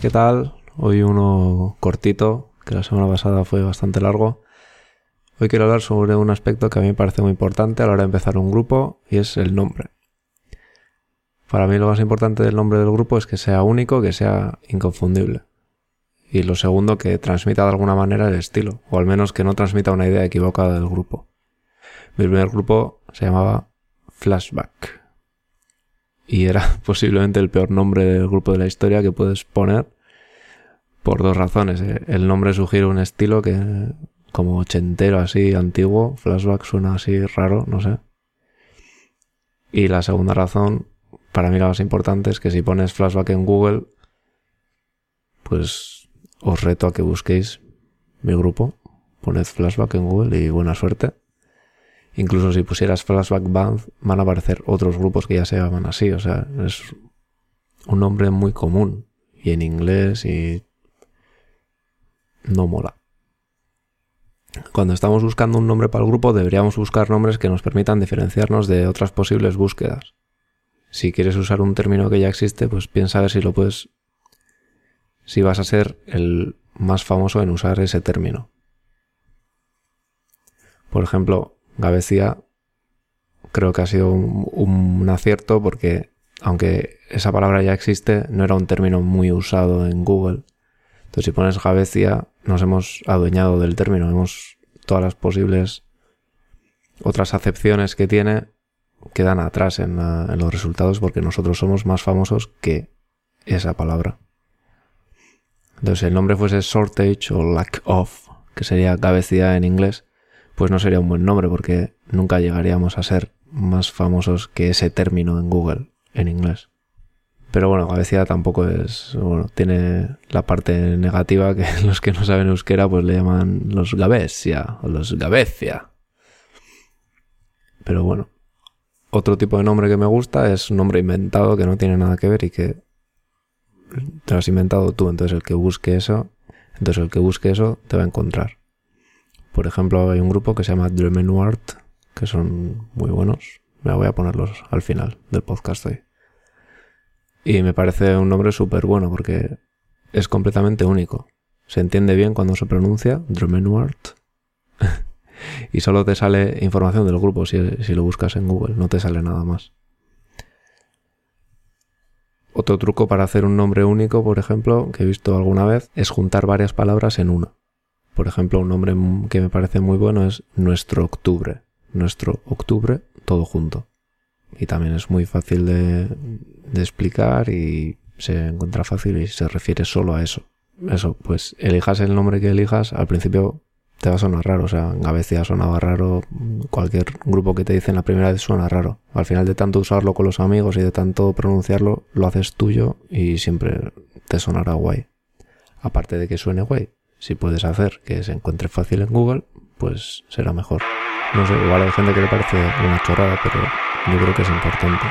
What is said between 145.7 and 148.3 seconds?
hoy. Y me parece un